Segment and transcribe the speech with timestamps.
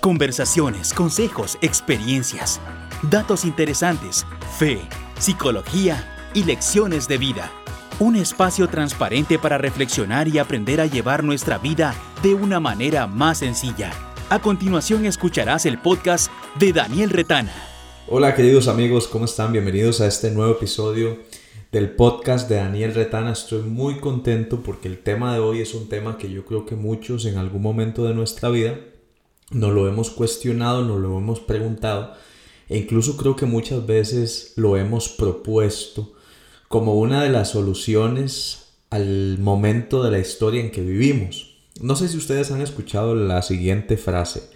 [0.00, 2.58] Conversaciones, consejos, experiencias,
[3.10, 4.24] datos interesantes,
[4.58, 4.80] fe,
[5.18, 7.52] psicología y lecciones de vida.
[7.98, 13.40] Un espacio transparente para reflexionar y aprender a llevar nuestra vida de una manera más
[13.40, 13.92] sencilla.
[14.30, 17.52] A continuación escucharás el podcast de Daniel Retana.
[18.08, 19.52] Hola queridos amigos, ¿cómo están?
[19.52, 21.18] Bienvenidos a este nuevo episodio
[21.72, 23.32] del podcast de Daniel Retana.
[23.32, 26.74] Estoy muy contento porque el tema de hoy es un tema que yo creo que
[26.74, 28.78] muchos en algún momento de nuestra vida
[29.50, 32.14] nos lo hemos cuestionado, nos lo hemos preguntado
[32.68, 36.12] e incluso creo que muchas veces lo hemos propuesto
[36.68, 41.58] como una de las soluciones al momento de la historia en que vivimos.
[41.80, 44.50] No sé si ustedes han escuchado la siguiente frase.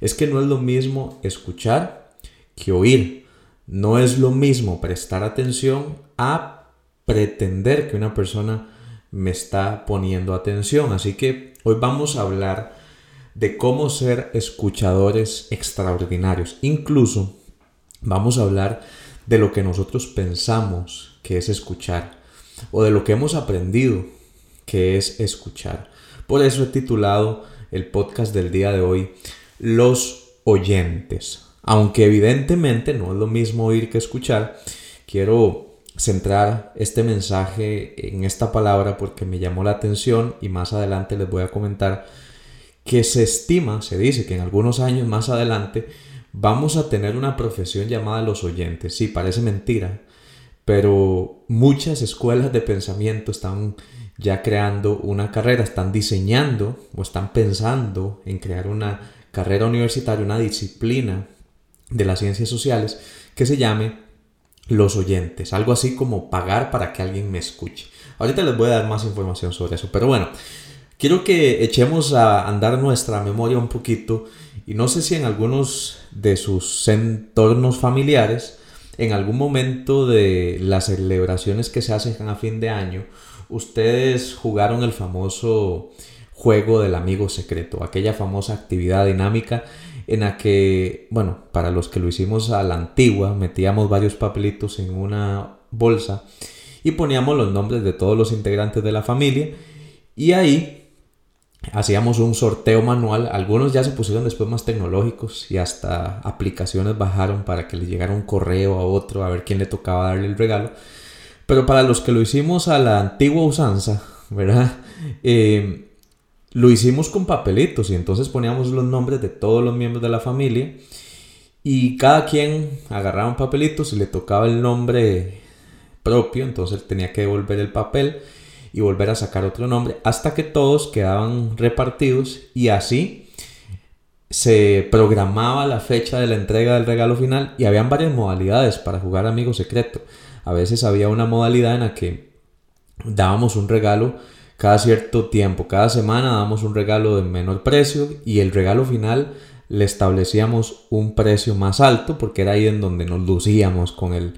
[0.00, 2.10] Es que no es lo mismo escuchar
[2.54, 3.26] que oír.
[3.66, 6.68] No es lo mismo prestar atención a
[7.06, 8.68] pretender que una persona
[9.10, 10.92] me está poniendo atención.
[10.92, 12.83] Así que hoy vamos a hablar
[13.34, 16.58] de cómo ser escuchadores extraordinarios.
[16.62, 17.36] Incluso
[18.00, 18.82] vamos a hablar
[19.26, 22.18] de lo que nosotros pensamos que es escuchar
[22.70, 24.04] o de lo que hemos aprendido
[24.66, 25.90] que es escuchar.
[26.26, 29.10] Por eso he titulado el podcast del día de hoy
[29.58, 31.46] Los oyentes.
[31.62, 34.60] Aunque evidentemente no es lo mismo oír que escuchar,
[35.06, 41.16] quiero centrar este mensaje en esta palabra porque me llamó la atención y más adelante
[41.16, 42.06] les voy a comentar
[42.84, 45.88] que se estima, se dice que en algunos años más adelante
[46.32, 48.96] vamos a tener una profesión llamada los oyentes.
[48.96, 50.02] Sí, parece mentira,
[50.64, 53.76] pero muchas escuelas de pensamiento están
[54.18, 60.38] ya creando una carrera, están diseñando o están pensando en crear una carrera universitaria, una
[60.38, 61.26] disciplina
[61.90, 63.00] de las ciencias sociales
[63.34, 64.04] que se llame
[64.68, 67.88] los oyentes, algo así como pagar para que alguien me escuche.
[68.18, 70.28] Ahorita les voy a dar más información sobre eso, pero bueno,
[70.98, 74.24] quiero que echemos a andar nuestra memoria un poquito
[74.66, 78.58] y no sé si en algunos de sus entornos familiares,
[78.96, 83.04] en algún momento de las celebraciones que se hacen a fin de año,
[83.48, 85.90] ustedes jugaron el famoso
[86.32, 89.64] juego del amigo secreto, aquella famosa actividad dinámica
[90.06, 94.78] en la que, bueno, para los que lo hicimos a la antigua, metíamos varios papelitos
[94.78, 96.24] en una bolsa
[96.82, 99.50] y poníamos los nombres de todos los integrantes de la familia
[100.16, 100.83] y ahí
[101.72, 103.28] hacíamos un sorteo manual.
[103.32, 108.14] Algunos ya se pusieron después más tecnológicos y hasta aplicaciones bajaron para que le llegara
[108.14, 110.70] un correo a otro a ver quién le tocaba darle el regalo.
[111.46, 114.72] Pero para los que lo hicimos a la antigua usanza, ¿verdad?
[115.22, 115.88] Eh,
[116.52, 120.20] lo hicimos con papelitos y entonces poníamos los nombres de todos los miembros de la
[120.20, 120.72] familia
[121.62, 125.40] y cada quien agarraba un papelito, si le tocaba el nombre
[126.02, 128.18] propio, entonces tenía que devolver el papel
[128.74, 133.30] y volver a sacar otro nombre hasta que todos quedaban repartidos y así
[134.28, 138.98] se programaba la fecha de la entrega del regalo final y habían varias modalidades para
[138.98, 140.00] jugar amigo secreto.
[140.44, 142.30] A veces había una modalidad en la que
[143.04, 144.16] dábamos un regalo
[144.56, 149.34] cada cierto tiempo, cada semana dábamos un regalo de menor precio y el regalo final
[149.68, 154.34] le establecíamos un precio más alto porque era ahí en donde nos lucíamos con el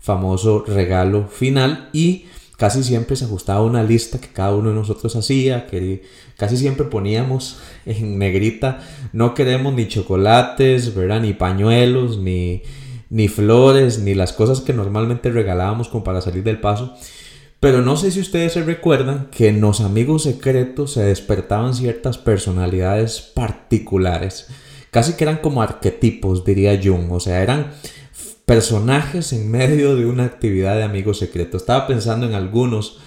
[0.00, 5.14] famoso regalo final y casi siempre se ajustaba una lista que cada uno de nosotros
[5.16, 6.02] hacía, que
[6.36, 8.80] casi siempre poníamos en negrita,
[9.12, 11.20] no queremos ni chocolates, ¿verdad?
[11.20, 12.62] ni pañuelos, ni,
[13.10, 16.94] ni flores, ni las cosas que normalmente regalábamos como para salir del paso.
[17.58, 22.18] Pero no sé si ustedes se recuerdan que en los amigos secretos se despertaban ciertas
[22.18, 24.48] personalidades particulares,
[24.90, 27.72] casi que eran como arquetipos, diría Jung, o sea, eran
[28.46, 31.62] personajes en medio de una actividad de amigos secretos.
[31.62, 32.98] Estaba pensando en algunos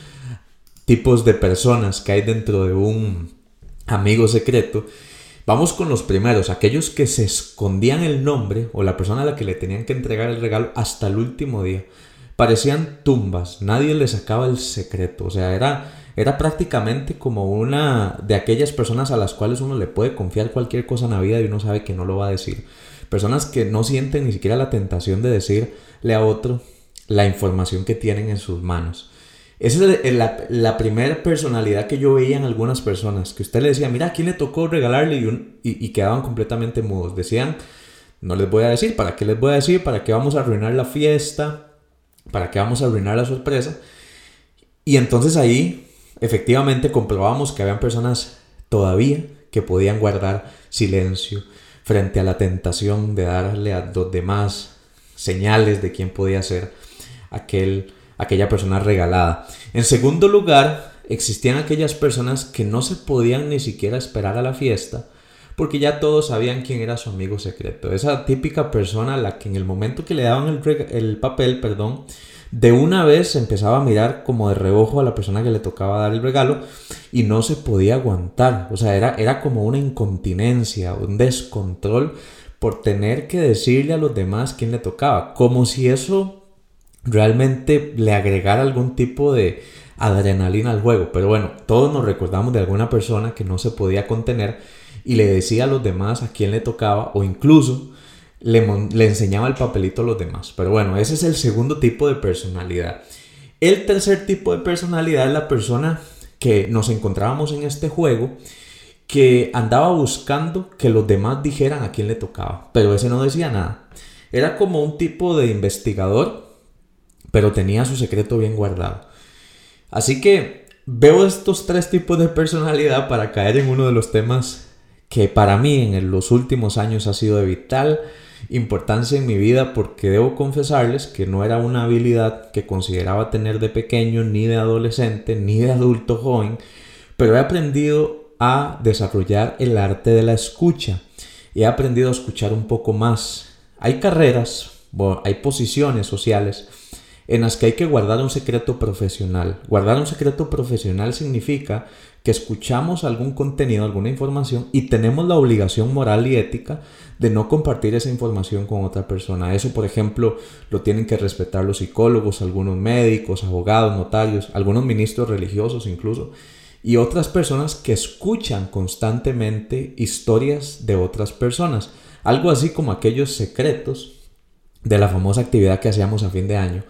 [0.84, 3.32] tipos de personas que hay dentro de un
[3.88, 4.86] amigo secreto.
[5.46, 9.36] Vamos con los primeros, aquellos que se escondían el nombre o la persona a la
[9.38, 11.86] que le tenían que entregar el regalo hasta el último día.
[12.36, 18.36] Parecían tumbas, nadie le sacaba el secreto, o sea, era, era prácticamente como una de
[18.36, 21.46] aquellas personas a las cuales uno le puede confiar cualquier cosa en la vida y
[21.46, 22.66] uno sabe que no lo va a decir.
[23.10, 26.62] Personas que no sienten ni siquiera la tentación de decirle a otro
[27.08, 29.10] la información que tienen en sus manos.
[29.60, 33.90] Esa es la, primera personalidad que yo veía en algunas personas, que usted le decía,
[33.90, 35.18] mira, ¿a quién le tocó regalarle?
[35.18, 37.14] Y, y, quedaban completamente mudos.
[37.14, 37.58] Decían,
[38.22, 39.84] no les voy a decir, ¿para qué les voy a decir?
[39.84, 41.74] ¿Para qué vamos a arruinar la fiesta?
[42.32, 43.78] ¿Para qué vamos a arruinar la sorpresa?
[44.86, 45.88] Y entonces ahí,
[46.22, 48.38] efectivamente, comprobamos que habían personas
[48.70, 51.44] todavía que podían guardar silencio,
[51.90, 54.76] frente a la tentación de darle a los demás
[55.16, 56.72] señales de quién podía ser
[57.32, 59.48] aquel, aquella persona regalada.
[59.74, 64.54] En segundo lugar, existían aquellas personas que no se podían ni siquiera esperar a la
[64.54, 65.08] fiesta
[65.56, 67.92] porque ya todos sabían quién era su amigo secreto.
[67.92, 71.60] Esa típica persona a la que en el momento que le daban el, el papel,
[71.60, 72.06] perdón,
[72.52, 76.00] de una vez empezaba a mirar como de reojo a la persona que le tocaba
[76.00, 76.62] dar el regalo
[77.12, 78.70] y no se podía aguantar.
[78.72, 82.16] O sea, era, era como una incontinencia, un descontrol
[82.58, 86.44] por tener que decirle a los demás quién le tocaba, como si eso
[87.04, 89.64] realmente le agregara algún tipo de
[89.98, 91.12] adrenalina al juego.
[91.14, 94.60] Pero bueno, todos nos recordamos de alguna persona que no se podía contener
[95.06, 97.92] y le decía a los demás a quién le tocaba o incluso
[98.42, 98.60] le,
[99.06, 100.54] enseñaba el papelito a los demás.
[100.56, 103.02] Pero bueno, ese es el segundo tipo de personalidad.
[103.60, 106.00] El tercer tipo de personalidad es la persona
[106.40, 108.38] que nos encontrábamos en este juego
[109.08, 113.50] que andaba buscando que los demás dijeran a quién le tocaba, pero ese no decía
[113.50, 113.90] nada.
[114.32, 116.48] Era como un tipo de investigador,
[117.32, 119.10] pero tenía su secreto bien guardado.
[119.90, 124.68] Así que veo estos tres tipos de personalidad para caer en uno de los temas
[125.10, 128.00] que para mí en los últimos años ha sido vital
[128.50, 133.60] importancia en mi vida porque debo confesarles que no era una habilidad que consideraba tener
[133.60, 136.58] de pequeño, ni de adolescente, ni de adulto joven,
[137.18, 141.02] pero he aprendido a desarrollar el arte de la escucha.
[141.54, 143.50] He aprendido a escuchar un poco más.
[143.80, 144.72] Hay carreras,
[145.24, 146.70] hay posiciones sociales
[147.30, 149.60] en las que hay que guardar un secreto profesional.
[149.68, 151.86] Guardar un secreto profesional significa
[152.24, 156.82] que escuchamos algún contenido, alguna información y tenemos la obligación moral y ética
[157.20, 159.54] de no compartir esa información con otra persona.
[159.54, 160.38] Eso, por ejemplo,
[160.72, 166.32] lo tienen que respetar los psicólogos, algunos médicos, abogados, notarios, algunos ministros religiosos incluso,
[166.82, 171.92] y otras personas que escuchan constantemente historias de otras personas.
[172.24, 174.32] Algo así como aquellos secretos
[174.84, 176.84] de la famosa actividad que hacíamos a fin de año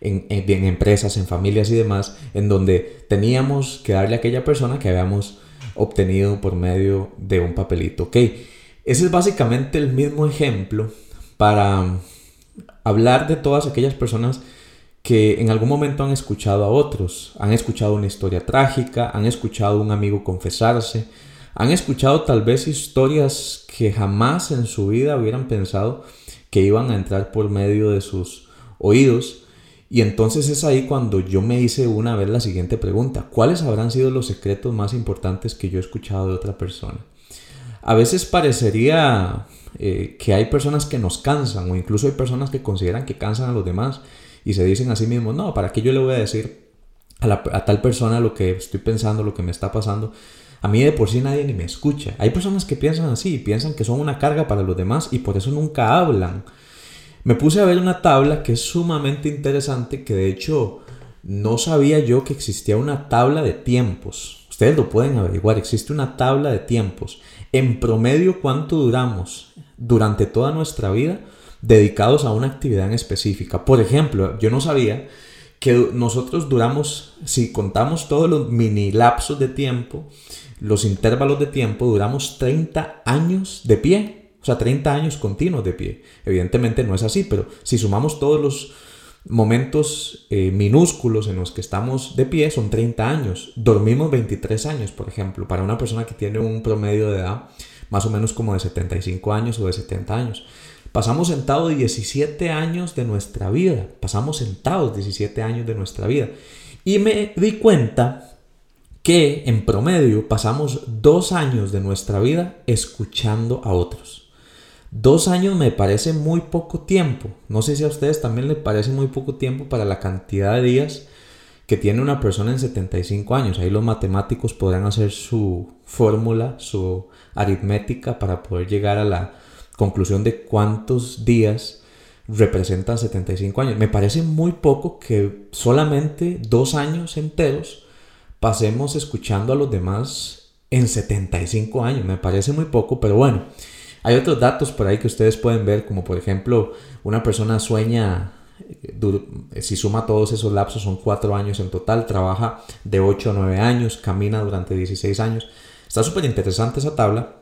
[0.00, 4.88] en, empresas, en familias y demás, en donde teníamos que darle a aquella persona que
[4.88, 5.38] habíamos
[5.74, 8.04] obtenido por medio de un papelito.
[8.04, 10.90] Ok, ese es básicamente el mismo ejemplo
[11.36, 11.98] para
[12.84, 14.40] hablar de todas aquellas personas
[15.02, 19.78] que en algún momento han escuchado a otros, han escuchado una historia trágica, han escuchado
[19.78, 21.06] a un amigo confesarse,
[21.54, 26.04] han escuchado tal vez historias que jamás en su vida hubieran pensado
[26.50, 28.48] que iban a entrar por medio de sus
[28.78, 29.44] oídos
[29.92, 33.26] y entonces es ahí cuando yo me hice una vez la siguiente pregunta.
[33.28, 36.98] ¿Cuáles habrán sido los secretos más importantes que yo he escuchado de otra persona?
[37.82, 39.46] A veces parecería
[39.80, 43.50] eh, que hay personas que nos cansan o incluso hay personas que consideran que cansan
[43.50, 44.00] a los demás
[44.44, 46.68] y se dicen a sí mismos, no, ¿para qué yo le voy a decir
[47.18, 50.12] a, a tal persona lo que estoy pensando, lo que me está pasando?
[50.62, 52.14] A mí de por sí nadie ni me escucha.
[52.18, 55.36] Hay personas que piensan así, piensan que son una carga para los demás y por
[55.36, 56.44] eso nunca hablan
[57.24, 60.80] me puse a ver una tabla que es sumamente interesante, que de hecho
[61.22, 64.46] no sabía yo que existía una tabla de tiempos.
[64.48, 67.20] Ustedes lo pueden averiguar, existe una tabla de tiempos.
[67.52, 71.20] En promedio, ¿cuánto duramos durante toda nuestra vida
[71.62, 73.64] dedicados a una actividad en específica?
[73.64, 75.08] Por ejemplo, yo no sabía
[75.58, 80.08] que nosotros duramos, si contamos todos los mini lapsos de tiempo,
[80.58, 84.19] los intervalos de tiempo, duramos 30 años de pie.
[84.40, 86.02] O sea, 30 años continuos de pie.
[86.24, 88.72] Evidentemente no es así, pero si sumamos todos los
[89.28, 93.52] momentos eh, minúsculos en los que estamos de pie, son 30 años.
[93.56, 97.50] Dormimos 23 años, por ejemplo, para una persona que tiene un promedio de edad
[97.90, 100.44] más o menos como de 75 años o de 70 años.
[100.92, 103.86] Pasamos sentados 17 años de nuestra vida.
[104.00, 106.30] Pasamos sentados 17 años de nuestra vida.
[106.84, 108.38] Y me di cuenta
[109.02, 114.19] que en promedio pasamos dos años de nuestra vida escuchando a otros.
[114.90, 117.30] Dos años me parece muy poco tiempo.
[117.48, 120.62] No sé si a ustedes también les parece muy poco tiempo para la cantidad de
[120.62, 121.06] días
[121.66, 123.60] que tiene una persona en 75 años.
[123.60, 127.06] Ahí los matemáticos podrán hacer su fórmula, su
[127.36, 129.34] aritmética para poder llegar a la
[129.76, 131.82] conclusión de cuántos días
[132.26, 133.78] representan 75 años.
[133.78, 137.84] Me parece muy poco que solamente dos años enteros
[138.40, 142.04] pasemos escuchando a los demás en 75 años.
[142.04, 143.44] Me parece muy poco, pero bueno.
[144.02, 146.72] Hay otros datos por ahí que ustedes pueden ver, como por ejemplo,
[147.04, 148.32] una persona sueña,
[148.82, 153.34] eh, si suma todos esos lapsos, son cuatro años en total, trabaja de 8 a
[153.34, 155.48] 9 años, camina durante 16 años.
[155.86, 157.36] Está súper interesante esa tabla.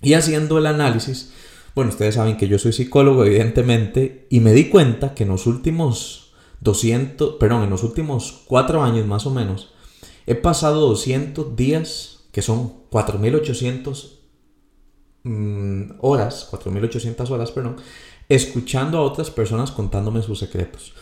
[0.00, 1.32] Y haciendo el análisis,
[1.74, 5.46] bueno, ustedes saben que yo soy psicólogo, evidentemente, y me di cuenta que en los
[5.46, 9.72] últimos 200, perdón, en los últimos 4 años más o menos,
[10.26, 14.19] he pasado 200 días, que son 4800
[15.22, 17.76] Mm, horas, 4.800 horas, perdón,
[18.28, 20.94] escuchando a otras personas contándome sus secretos.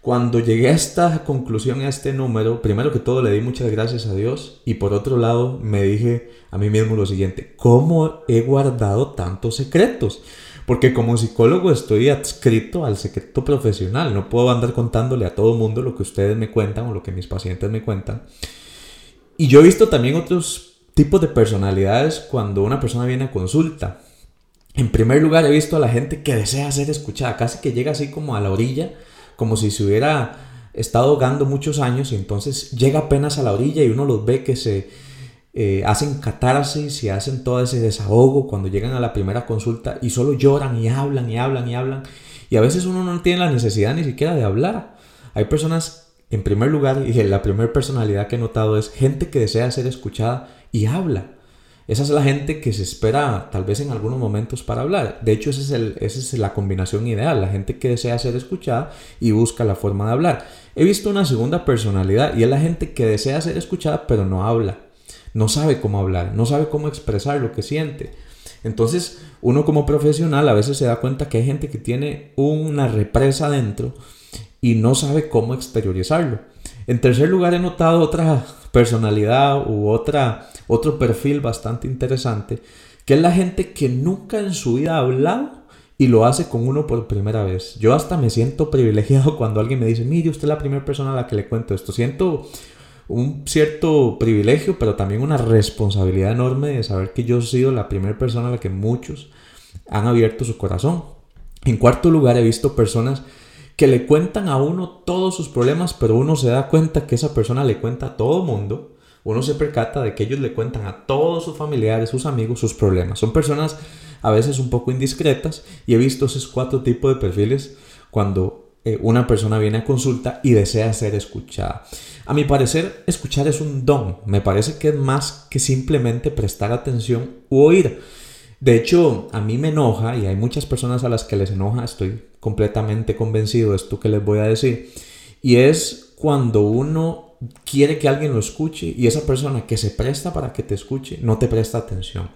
[0.00, 4.06] Cuando llegué a esta conclusión, a este número, primero que todo le di muchas gracias
[4.06, 8.40] a Dios y por otro lado me dije a mí mismo lo siguiente, ¿cómo he
[8.40, 10.22] guardado tantos secretos?
[10.66, 15.82] Porque como psicólogo estoy adscrito al secreto profesional, no puedo andar contándole a todo mundo
[15.82, 18.22] lo que ustedes me cuentan o lo que mis pacientes me cuentan.
[19.36, 24.00] Y yo he visto también otros tipos de personalidades cuando una persona viene a consulta.
[24.74, 27.92] En primer lugar, he visto a la gente que desea ser escuchada, casi que llega
[27.92, 28.92] así como a la orilla
[29.36, 30.36] como si se hubiera
[30.72, 34.44] estado ahogando muchos años y entonces llega apenas a la orilla y uno los ve
[34.44, 34.88] que se
[35.52, 40.10] eh, hacen catarsis y hacen todo ese desahogo cuando llegan a la primera consulta y
[40.10, 42.02] solo lloran y hablan y hablan y hablan
[42.48, 44.96] y a veces uno no tiene la necesidad ni siquiera de hablar.
[45.34, 49.38] Hay personas, en primer lugar, y la primera personalidad que he notado es gente que
[49.38, 51.26] desea ser escuchada y habla.
[51.88, 55.18] Esa es la gente que se espera tal vez en algunos momentos para hablar.
[55.20, 58.34] De hecho, esa es, el, esa es la combinación ideal, la gente que desea ser
[58.34, 60.46] escuchada y busca la forma de hablar.
[60.74, 64.46] He visto una segunda personalidad y es la gente que desea ser escuchada pero no
[64.46, 64.78] habla.
[65.34, 68.12] No sabe cómo hablar, no sabe cómo expresar lo que siente.
[68.64, 72.88] Entonces, uno como profesional a veces se da cuenta que hay gente que tiene una
[72.88, 73.92] represa dentro
[74.62, 76.38] y no sabe cómo exteriorizarlo.
[76.86, 82.62] En tercer lugar, he notado otra personalidad u otra, otro perfil bastante interesante,
[83.04, 85.62] que es la gente que nunca en su vida ha hablado
[85.98, 87.76] y lo hace con uno por primera vez.
[87.80, 91.12] Yo hasta me siento privilegiado cuando alguien me dice, mire, usted es la primera persona
[91.12, 91.92] a la que le cuento esto.
[91.92, 92.48] Siento
[93.08, 97.88] un cierto privilegio, pero también una responsabilidad enorme de saber que yo he sido la
[97.88, 99.30] primera persona a la que muchos
[99.88, 101.02] han abierto su corazón.
[101.64, 103.22] En cuarto lugar, he visto personas
[103.76, 107.34] que le cuentan a uno todos sus problemas, pero uno se da cuenta que esa
[107.34, 108.96] persona le cuenta a todo mundo.
[109.24, 112.74] Uno se percata de que ellos le cuentan a todos sus familiares, sus amigos, sus
[112.74, 113.18] problemas.
[113.18, 113.78] Son personas
[114.20, 117.76] a veces un poco indiscretas y he visto esos cuatro tipos de perfiles
[118.10, 121.84] cuando eh, una persona viene a consulta y desea ser escuchada.
[122.26, 124.18] A mi parecer, escuchar es un don.
[124.26, 128.00] Me parece que es más que simplemente prestar atención u oír.
[128.62, 131.82] De hecho, a mí me enoja, y hay muchas personas a las que les enoja,
[131.82, 134.92] estoy completamente convencido de esto que les voy a decir,
[135.42, 140.32] y es cuando uno quiere que alguien lo escuche y esa persona que se presta
[140.32, 142.30] para que te escuche no te presta atención.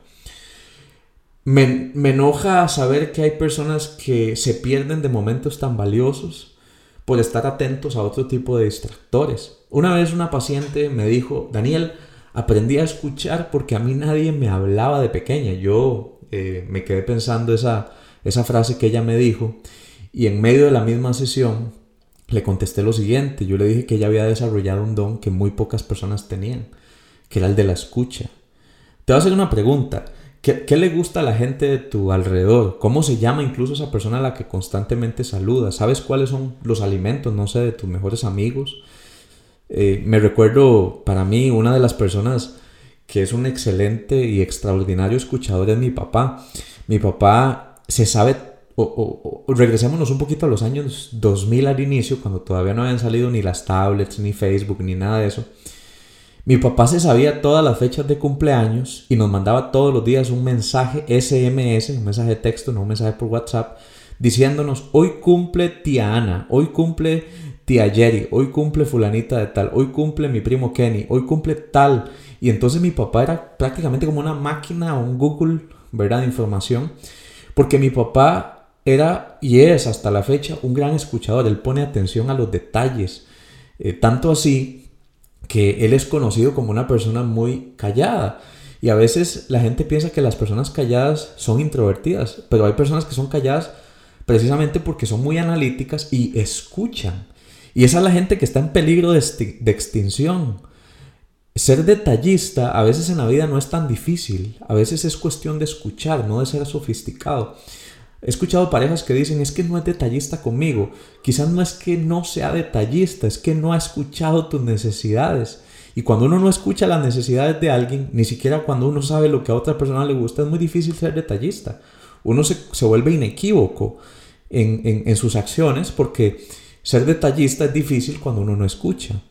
[1.45, 6.57] Me, me enoja saber que hay personas que se pierden de momentos tan valiosos
[7.05, 9.59] por estar atentos a otro tipo de distractores.
[9.71, 11.93] Una vez una paciente me dijo, Daniel,
[12.37, 15.55] aprendí a escuchar porque a mí nadie me hablaba de pequeña.
[15.55, 17.93] Yo eh, me quedé pensando esa,
[18.25, 19.57] esa frase que ella me dijo
[20.13, 21.73] y en medio de la misma sesión
[22.29, 23.47] le contesté lo siguiente.
[23.47, 26.69] Yo le dije que ella había desarrollado un don que muy pocas personas tenían,
[27.29, 28.31] que era el de la escucha.
[29.05, 30.07] Te voy a hacer una pregunta.
[30.43, 32.79] ¿Qué, ¿Qué, le gusta a la gente de tu alrededor?
[32.79, 35.77] ¿Cómo se llama incluso esa persona a la que constantemente saludas?
[35.77, 38.83] ¿Sabes cuáles son los alimentos, no sé, de tus mejores amigos?
[39.69, 42.59] Eh, me recuerdo para mí una de las personas
[43.07, 46.45] que es un excelente y extraordinario escuchador, es mi papá.
[46.87, 48.37] Mi papá se sabe,
[48.75, 53.31] o, regresémonos un poquito a los años 2000 al inicio, cuando todavía no habían salido
[53.31, 55.45] ni las tablets, ni Facebook, ni nada de eso.
[56.45, 60.31] Mi papá se sabía todas las fechas de cumpleaños y nos mandaba todos los días
[60.31, 63.79] un mensaje SMS, un mensaje de texto, no un mensaje por WhatsApp,
[64.21, 67.25] diciéndonos, hoy cumple tía Ana, hoy cumple
[67.65, 72.13] tía Jerry, hoy cumple fulanita de tal, hoy cumple mi primo Kenny, hoy cumple tal.
[72.41, 75.61] Y entonces mi papá era prácticamente como una máquina o un Google,
[75.93, 76.21] ¿verdad?
[76.21, 76.93] De información.
[77.55, 81.47] Porque mi papá era y es hasta la fecha un gran escuchador.
[81.47, 83.27] Él pone atención a los detalles.
[83.79, 84.91] Eh, tanto así
[85.49, 88.41] que él es conocido como una persona muy callada.
[88.81, 92.43] Y a veces la gente piensa que las personas calladas son introvertidas.
[92.49, 93.71] Pero hay personas que son calladas
[94.27, 97.27] precisamente porque son muy analíticas y escuchan.
[97.75, 99.21] Y esa es la gente que está en peligro de,
[99.61, 100.61] de extinción
[101.57, 105.59] ser detallista a veces en la vida no es tan difícil, a veces es cuestión
[105.59, 107.57] de escuchar, no de ser sofisticado.
[108.21, 110.91] He escuchado parejas que dicen es que no es detallista conmigo,
[111.23, 115.63] quizás no es que no sea detallista, es que no ha escuchado tus necesidades.
[115.95, 119.43] Y cuando uno no escucha las necesidades de alguien, ni siquiera cuando uno sabe lo
[119.43, 121.81] que a otra persona le gusta, es muy difícil ser detallista.
[122.23, 123.97] Uno se, vuelve inequívoco
[124.51, 126.47] en, en sus acciones porque
[126.83, 129.23] ser detallista es difícil cuando uno no escucha.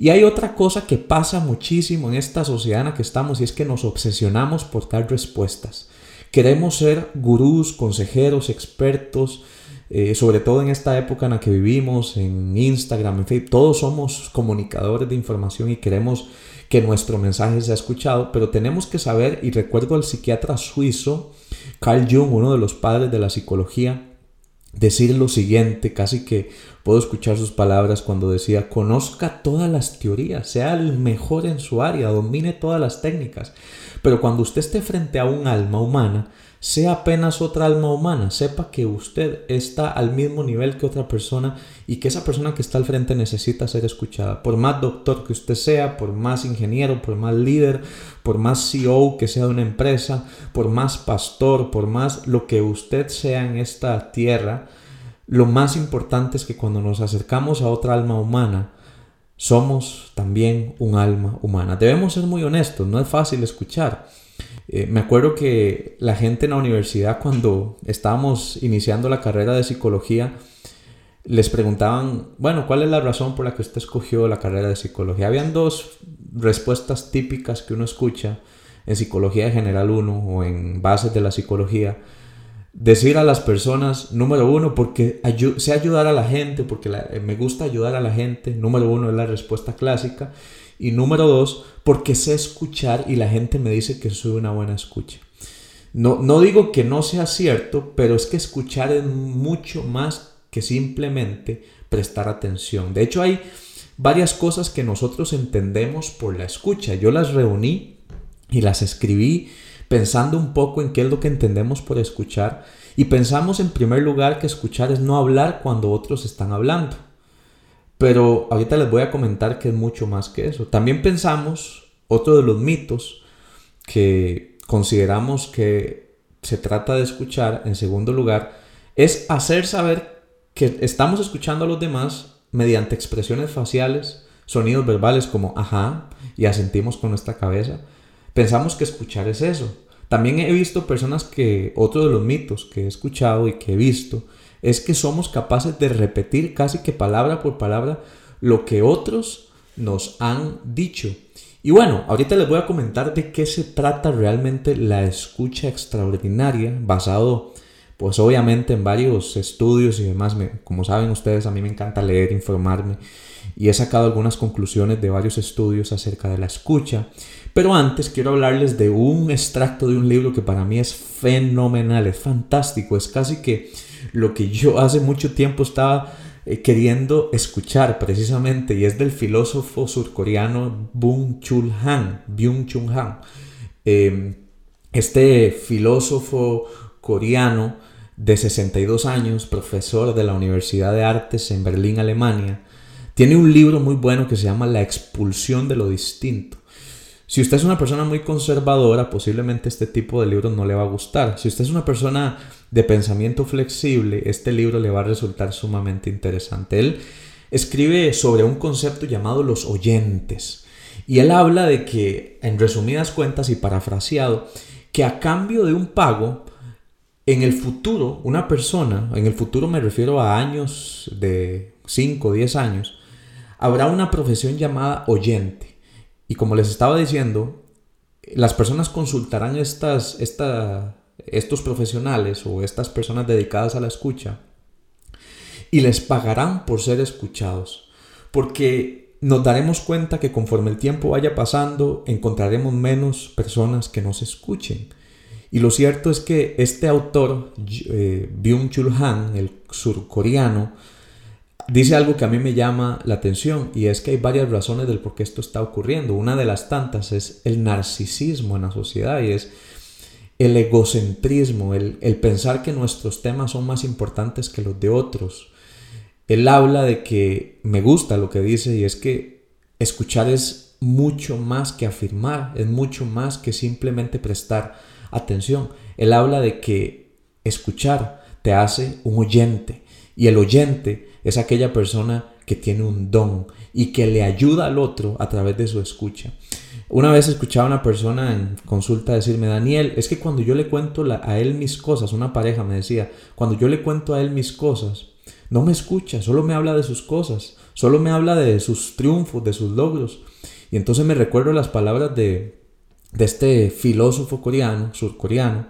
[0.00, 3.44] Y hay otra cosa que pasa muchísimo en esta sociedad en la que estamos y
[3.44, 5.90] es que nos obsesionamos por dar respuestas.
[6.30, 9.44] Queremos ser gurús, consejeros, expertos,
[9.90, 13.80] eh, sobre todo en esta época en la que vivimos, en Instagram, en Facebook, todos
[13.80, 16.30] somos comunicadores de información y queremos
[16.70, 21.32] que nuestro mensaje sea escuchado, pero tenemos que saber, y recuerdo al psiquiatra suizo
[21.78, 24.09] Carl Jung, uno de los padres de la psicología,
[24.72, 26.50] decir lo siguiente, casi que
[26.82, 31.82] Puedo escuchar sus palabras cuando decía, conozca todas las teorías, sea el mejor en su
[31.82, 33.52] área, domine todas las técnicas.
[34.02, 36.28] Pero cuando usted esté frente a un alma humana,
[36.60, 41.56] sea apenas otra alma humana, sepa que usted está al mismo nivel que otra persona
[41.86, 44.42] y que esa persona que está al frente necesita ser escuchada.
[44.42, 47.80] Por más doctor que usted sea, por más ingeniero, por más líder,
[48.22, 52.60] por más CEO que sea de una empresa, por más pastor, por más lo que
[52.60, 54.68] usted sea en esta tierra,
[55.26, 58.72] lo más importante es que cuando nos acercamos a otra alma humana,
[59.36, 61.76] somos también un alma humana.
[61.76, 64.06] Debemos ser muy honestos, no es fácil escuchar.
[64.68, 69.64] Eh, me acuerdo que la gente en la universidad cuando estábamos iniciando la carrera de
[69.64, 70.36] psicología,
[71.24, 74.76] les preguntaban, bueno, ¿cuál es la razón por la que usted escogió la carrera de
[74.76, 75.26] psicología?
[75.26, 75.98] Habían dos
[76.32, 78.40] respuestas típicas que uno escucha
[78.86, 81.98] en psicología general 1 o en bases de la psicología
[82.72, 85.20] decir a las personas, número uno, porque
[85.56, 89.10] sé ayudar a la gente, porque eh, me gusta ayudar a la gente, número uno
[89.10, 90.32] es la respuesta clásica,
[90.78, 94.74] y número dos, porque sé escuchar y la gente me dice que soy una buena
[94.74, 95.18] escucha.
[95.92, 100.62] No, no digo que no sea cierto, pero es que escuchar es mucho más que
[100.62, 102.94] simplemente prestar atención.
[102.94, 103.40] De hecho, hay
[103.96, 106.94] varias cosas que nosotros entendemos por la escucha.
[106.94, 107.96] Yo las reuní
[108.50, 109.50] y las escribí
[109.88, 112.64] pensando un poco en qué es lo que entendemos por escuchar
[112.96, 116.96] y pensamos en primer lugar que escuchar es no hablar cuando otros están hablando.
[118.00, 120.66] Pero ahorita les voy a comentar que es mucho más que eso.
[120.66, 123.22] También pensamos, otro de los mitos
[123.84, 128.58] que consideramos que se trata de escuchar, en segundo lugar,
[128.96, 130.22] es hacer saber
[130.54, 136.96] que estamos escuchando a los demás mediante expresiones faciales, sonidos verbales como ajá y asentimos
[136.96, 137.80] con nuestra cabeza
[138.34, 139.76] Pensamos que escuchar es eso.
[140.08, 143.76] También he visto personas que, otro de los mitos que he escuchado y que he
[143.76, 144.24] visto,
[144.62, 148.00] es que somos capaces de repetir casi que palabra por palabra
[148.40, 151.08] lo que otros nos han dicho.
[151.62, 156.74] Y bueno, ahorita les voy a comentar de qué se trata realmente la escucha extraordinaria,
[156.80, 157.52] basado
[157.96, 160.34] pues obviamente en varios estudios y demás.
[160.64, 162.96] como saben ustedes, a mí me encanta leer, informarme
[163.56, 167.08] y he sacado algunas conclusiones de varios estudios acerca de la escucha.
[167.52, 172.06] Pero antes quiero hablarles de un extracto de un libro que para mí es fenomenal,
[172.06, 173.70] es fantástico, es casi que
[174.12, 176.12] lo que yo hace mucho tiempo estaba
[176.46, 183.20] eh, queriendo escuchar precisamente y es del filósofo surcoreano Byung Chul Han, Byung Chul Han.
[183.84, 184.34] Em,
[184.92, 186.66] este filósofo
[187.00, 187.76] coreano
[188.16, 192.62] de 62 años, profesor de la Universidad de Artes en Berlín, Alemania,
[193.14, 196.58] tiene un libro muy bueno que se llama La expulsión de lo distinto.
[197.26, 200.82] Si usted es una persona muy conservadora, posiblemente este tipo de libros no le va
[200.82, 201.38] a gustar.
[201.38, 202.38] Si usted es una persona
[202.70, 206.78] de pensamiento flexible, este libro le va a resultar sumamente interesante.
[206.78, 207.00] Él
[207.50, 210.64] escribe sobre un concepto llamado los oyentes.
[211.06, 214.48] Y él habla de que, en resumidas cuentas y parafraseado,
[214.92, 216.44] que a cambio de un pago,
[217.26, 222.32] en el futuro, una persona, en el futuro me refiero a años de 5 o
[222.32, 222.98] 10 años,
[223.58, 225.78] habrá una profesión llamada oyente.
[226.28, 227.62] Y como les estaba diciendo,
[228.34, 230.20] las personas consultarán estas,
[231.26, 234.40] estos profesionales o estas personas dedicadas a la escucha
[235.70, 237.90] y les pagarán por ser escuchados.
[238.30, 244.22] Porque nos daremos cuenta que conforme el tiempo vaya pasando, encontraremos menos personas que nos
[244.22, 244.88] escuchen.
[245.50, 247.52] Y lo cierto es que este autor,
[247.88, 250.72] eh, Byung-Chul Han, el surcoreano,
[251.68, 254.86] dice algo que a mí me llama la atención y es que hay varias razones
[254.86, 256.14] del por qué esto está ocurriendo.
[256.14, 259.50] Una de las tantas es el narcisismo en la sociedad y es
[260.40, 265.52] el egocentrismo, el, pensar que nuestros temas son más importantes que los de otros.
[266.28, 269.44] Él habla de que me gusta lo que dice y es que
[269.78, 275.68] escuchar es mucho más que afirmar, es mucho más que simplemente prestar atención.
[275.98, 277.12] Él habla de que
[277.44, 279.82] escuchar te hace un oyente
[280.16, 284.78] y el oyente es aquella persona que tiene un don y que le ayuda al
[284.78, 286.32] otro a través de su escucha.
[286.92, 290.68] Una vez escuchaba a una persona en consulta decirme, Daniel, es que cuando yo le
[290.68, 294.32] cuento a él mis cosas, una pareja me decía, cuando yo le cuento a él
[294.32, 295.06] mis cosas,
[295.50, 299.44] no me escucha, solo me habla de sus cosas, solo me habla de sus triunfos,
[299.44, 300.22] de sus logros.
[300.72, 302.60] Y entonces me recuerdo las palabras de,
[303.12, 305.68] de este filósofo coreano, surcoreano,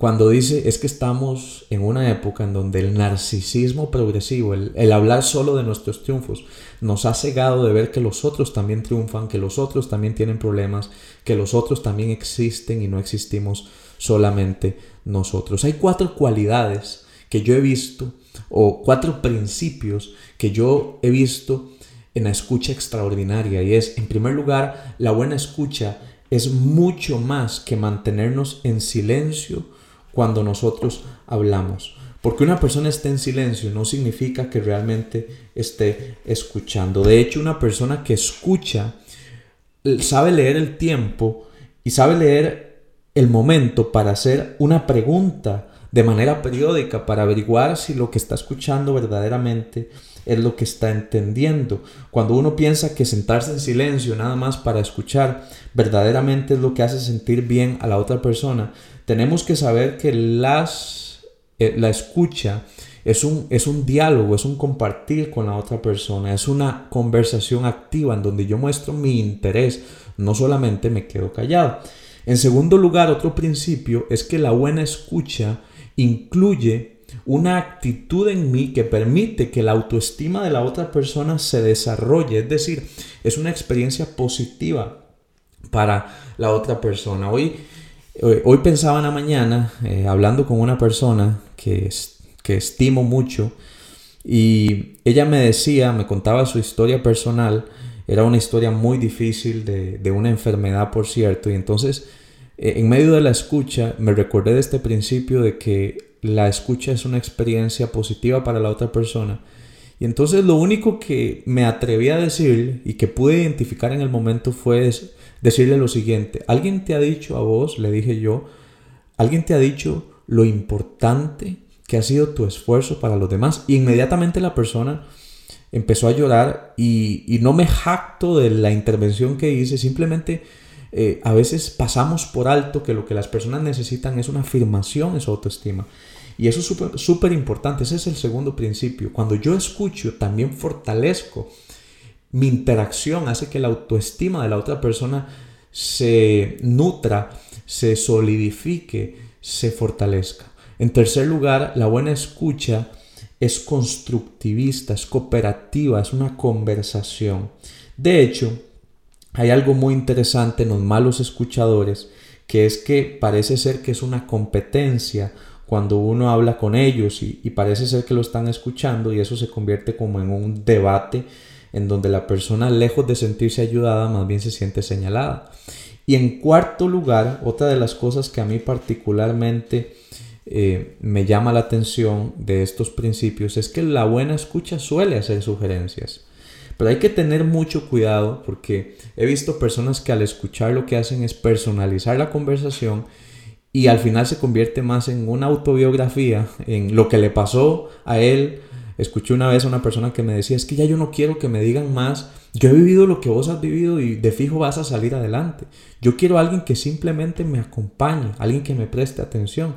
[0.00, 5.22] cuando dice es que estamos en una época en donde el narcisismo progresivo, el, hablar
[5.22, 6.46] solo de nuestros triunfos,
[6.80, 10.38] nos ha cegado de ver que los otros también triunfan, que los otros también tienen
[10.38, 10.88] problemas,
[11.22, 15.64] que los otros también existen y no existimos solamente nosotros.
[15.64, 18.14] Hay cuatro cualidades que yo he visto
[18.48, 21.72] o cuatro principios que yo he visto
[22.14, 25.98] en la escucha extraordinaria y es, en primer lugar, la buena escucha
[26.30, 29.78] es mucho más que mantenernos en silencio
[30.12, 31.96] cuando nosotros hablamos.
[32.20, 37.02] Porque una persona esté en silencio no significa que realmente esté escuchando.
[37.02, 38.94] De hecho, una persona que escucha
[40.00, 41.48] sabe leer el tiempo
[41.82, 42.82] y sabe leer
[43.14, 48.34] el momento para hacer una pregunta de manera periódica para averiguar si lo que está
[48.34, 49.90] escuchando verdaderamente
[50.26, 51.82] es lo que está entendiendo.
[52.10, 56.82] Cuando uno piensa que sentarse en silencio nada más para escuchar verdaderamente es lo que
[56.82, 58.72] hace sentir bien a la otra persona,
[59.10, 61.26] tenemos que saber que las,
[61.58, 62.62] eh, la escucha
[63.04, 67.64] es un, es un diálogo, es un compartir con la otra persona, es una conversación
[67.64, 69.82] activa en donde yo muestro mi interés,
[70.16, 71.80] no solamente me quedo callado.
[72.24, 75.58] En segundo lugar, otro principio es que la buena escucha
[75.96, 81.62] incluye una actitud en mí que permite que la autoestima de la otra persona se
[81.62, 82.86] desarrolle, es decir,
[83.24, 85.04] es una experiencia positiva
[85.72, 87.28] para la otra persona.
[87.28, 87.56] Hoy,
[88.44, 91.88] hoy, pensaba en la mañana, eh, hablando con una persona que,
[92.42, 93.52] que estimo mucho,
[94.24, 97.64] y ella me decía, me contaba su historia personal,
[98.06, 102.08] era una historia muy difícil de, de una enfermedad, por cierto, y entonces
[102.62, 106.92] eh, en medio de la escucha me recordé de este principio de que la escucha
[106.92, 109.40] es una experiencia positiva para la otra persona.
[109.98, 114.10] Y entonces lo único que me atreví a decir y que pude identificar en el
[114.10, 114.90] momento fue
[115.42, 116.44] decirle lo siguiente.
[116.46, 118.46] ¿Alguien te ha dicho a vos, le dije yo,
[119.16, 123.64] alguien te ha dicho lo importante que ha sido tu esfuerzo para los demás?
[123.66, 125.06] Y inmediatamente la persona
[125.72, 130.42] empezó a llorar y, y no me jacto de la intervención que hice, simplemente
[130.92, 135.14] eh, a veces pasamos por alto que lo que las personas necesitan es una afirmación
[135.14, 135.86] en su autoestima.
[136.36, 139.12] Y eso es súper importante, ese es el segundo principio.
[139.12, 141.50] Cuando yo escucho, también fortalezco
[142.32, 145.28] mi interacción, hace que la autoestima de la otra persona
[145.70, 147.30] se nutra,
[147.66, 150.46] se solidifique, se fortalezca.
[150.78, 152.88] En tercer lugar, la buena escucha
[153.38, 157.50] es constructivista, es cooperativa, es una conversación.
[157.96, 158.52] De hecho,
[159.32, 162.10] hay algo muy interesante en los malos escuchadores,
[162.46, 165.32] que es que parece ser que es una competencia
[165.66, 169.48] cuando uno habla con ellos y, parece ser que lo están escuchando y eso se
[169.48, 171.24] convierte como en un debate
[171.72, 175.50] en donde la persona lejos de sentirse ayudada más bien se siente señalada.
[176.06, 179.94] Y en cuarto lugar, otra de las cosas que a mí particularmente
[180.46, 185.42] eh, me llama la atención de estos principios es que la buena escucha suele hacer
[185.42, 186.24] sugerencias.
[186.76, 190.96] Pero hay que tener mucho cuidado porque he visto personas que al escuchar lo que
[190.96, 193.04] hacen es personalizar la conversación
[193.72, 198.18] y al final se convierte más en una autobiografía, en lo que le pasó a
[198.18, 198.60] él.
[199.00, 201.38] Escuché una vez a una persona que me decía, es que ya yo no quiero
[201.38, 204.58] que me digan más, yo he vivido lo que vos has vivido y de fijo
[204.58, 205.64] vas a salir adelante.
[206.00, 209.76] Yo quiero a alguien que simplemente me acompañe, alguien que me preste atención.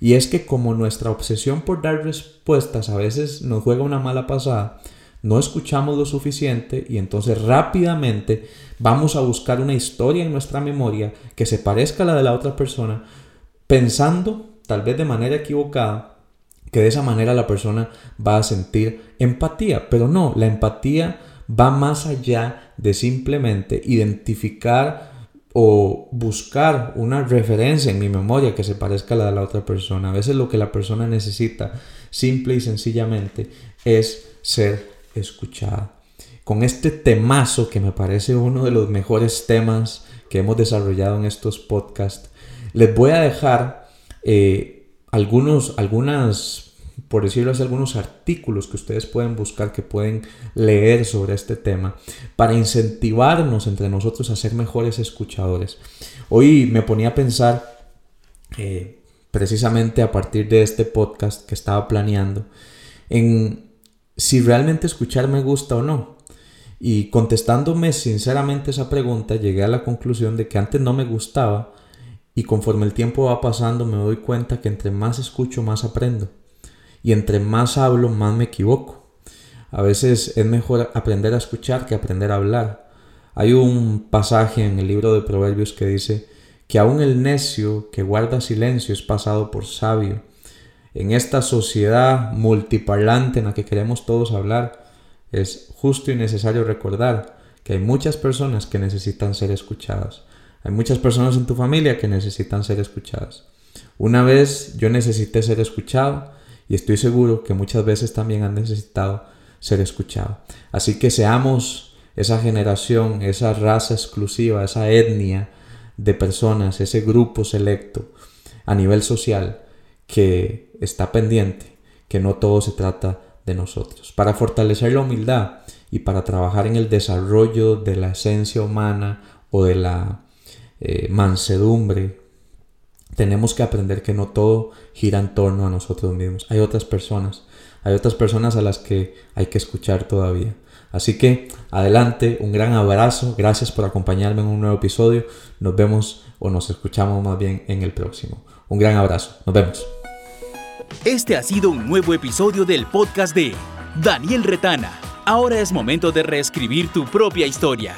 [0.00, 4.26] Y es que como nuestra obsesión por dar respuestas a veces nos juega una mala
[4.26, 4.80] pasada,
[5.22, 11.12] no escuchamos lo suficiente y entonces rápidamente vamos a buscar una historia en nuestra memoria
[11.34, 13.04] que se parezca a la de la otra persona,
[13.66, 16.09] pensando, tal vez de manera equivocada,
[16.70, 17.90] que de esa manera la persona
[18.24, 19.88] va a sentir empatía.
[19.90, 25.10] Pero no, la empatía va más allá de simplemente identificar
[25.52, 29.64] o buscar una referencia en mi memoria que se parezca a la de la otra
[29.64, 30.10] persona.
[30.10, 31.72] A veces lo que la persona necesita,
[32.10, 33.50] simple y sencillamente,
[33.84, 35.92] es ser escuchada.
[36.44, 41.24] Con este temazo que me parece uno de los mejores temas que hemos desarrollado en
[41.24, 42.30] estos podcasts,
[42.72, 43.88] les voy a dejar
[44.22, 44.79] eh,
[45.10, 46.72] algunos, algunas,
[47.08, 50.22] por decirlo así, algunos artículos que ustedes pueden buscar, que pueden
[50.54, 51.96] leer sobre este tema,
[52.36, 55.78] para incentivarnos entre nosotros a ser mejores escuchadores.
[56.28, 57.90] Hoy me ponía a pensar,
[58.58, 62.46] eh, precisamente a partir de este podcast que estaba planeando,
[63.08, 63.70] en
[64.16, 66.18] si realmente escuchar me gusta o no.
[66.78, 71.74] Y contestándome sinceramente esa pregunta, llegué a la conclusión de que antes no me gustaba
[72.34, 76.28] y conforme el tiempo va pasando me doy cuenta que entre más escucho más aprendo
[77.02, 79.06] y entre más hablo más me equivoco.
[79.70, 82.90] A veces es mejor aprender a escuchar que aprender a hablar.
[83.34, 86.28] Hay un pasaje en el libro de Proverbios que dice
[86.66, 90.22] que aún el necio que guarda silencio es pasado por sabio
[90.94, 94.90] en esta sociedad multiparlante en la que queremos todos hablar,
[95.30, 100.22] es justo y necesario recordar que hay muchas personas que necesitan ser escuchadas.
[100.62, 103.44] Hay muchas personas en tu familia que necesitan ser escuchadas.
[103.98, 106.32] Una vez yo necesité ser escuchado
[106.68, 109.24] y estoy seguro que muchas veces también han necesitado
[109.58, 110.36] ser escuchados.
[110.72, 115.50] Así que seamos esa generación, esa raza exclusiva, esa etnia
[115.96, 118.12] de personas, ese grupo selecto
[118.66, 119.62] a nivel social
[120.06, 121.76] que está pendiente,
[122.08, 124.12] que no todo se trata de nosotros.
[124.12, 129.64] Para fortalecer la humildad y para trabajar en el desarrollo de la esencia humana o
[129.64, 130.20] de la
[130.80, 132.18] eh, mansedumbre,
[133.16, 136.46] tenemos que aprender que no todo gira en torno a nosotros mismos.
[136.48, 137.44] Hay otras personas,
[137.82, 140.54] hay otras personas a las que hay que escuchar todavía.
[140.92, 145.26] Así que adelante, un gran abrazo, gracias por acompañarme en un nuevo episodio.
[145.60, 148.44] Nos vemos o nos escuchamos más bien en el próximo.
[148.68, 149.86] Un gran abrazo, nos vemos.
[151.04, 153.54] Este ha sido un nuevo episodio del podcast de
[154.02, 154.98] Daniel Retana.
[155.24, 157.94] Ahora es momento de reescribir tu propia historia.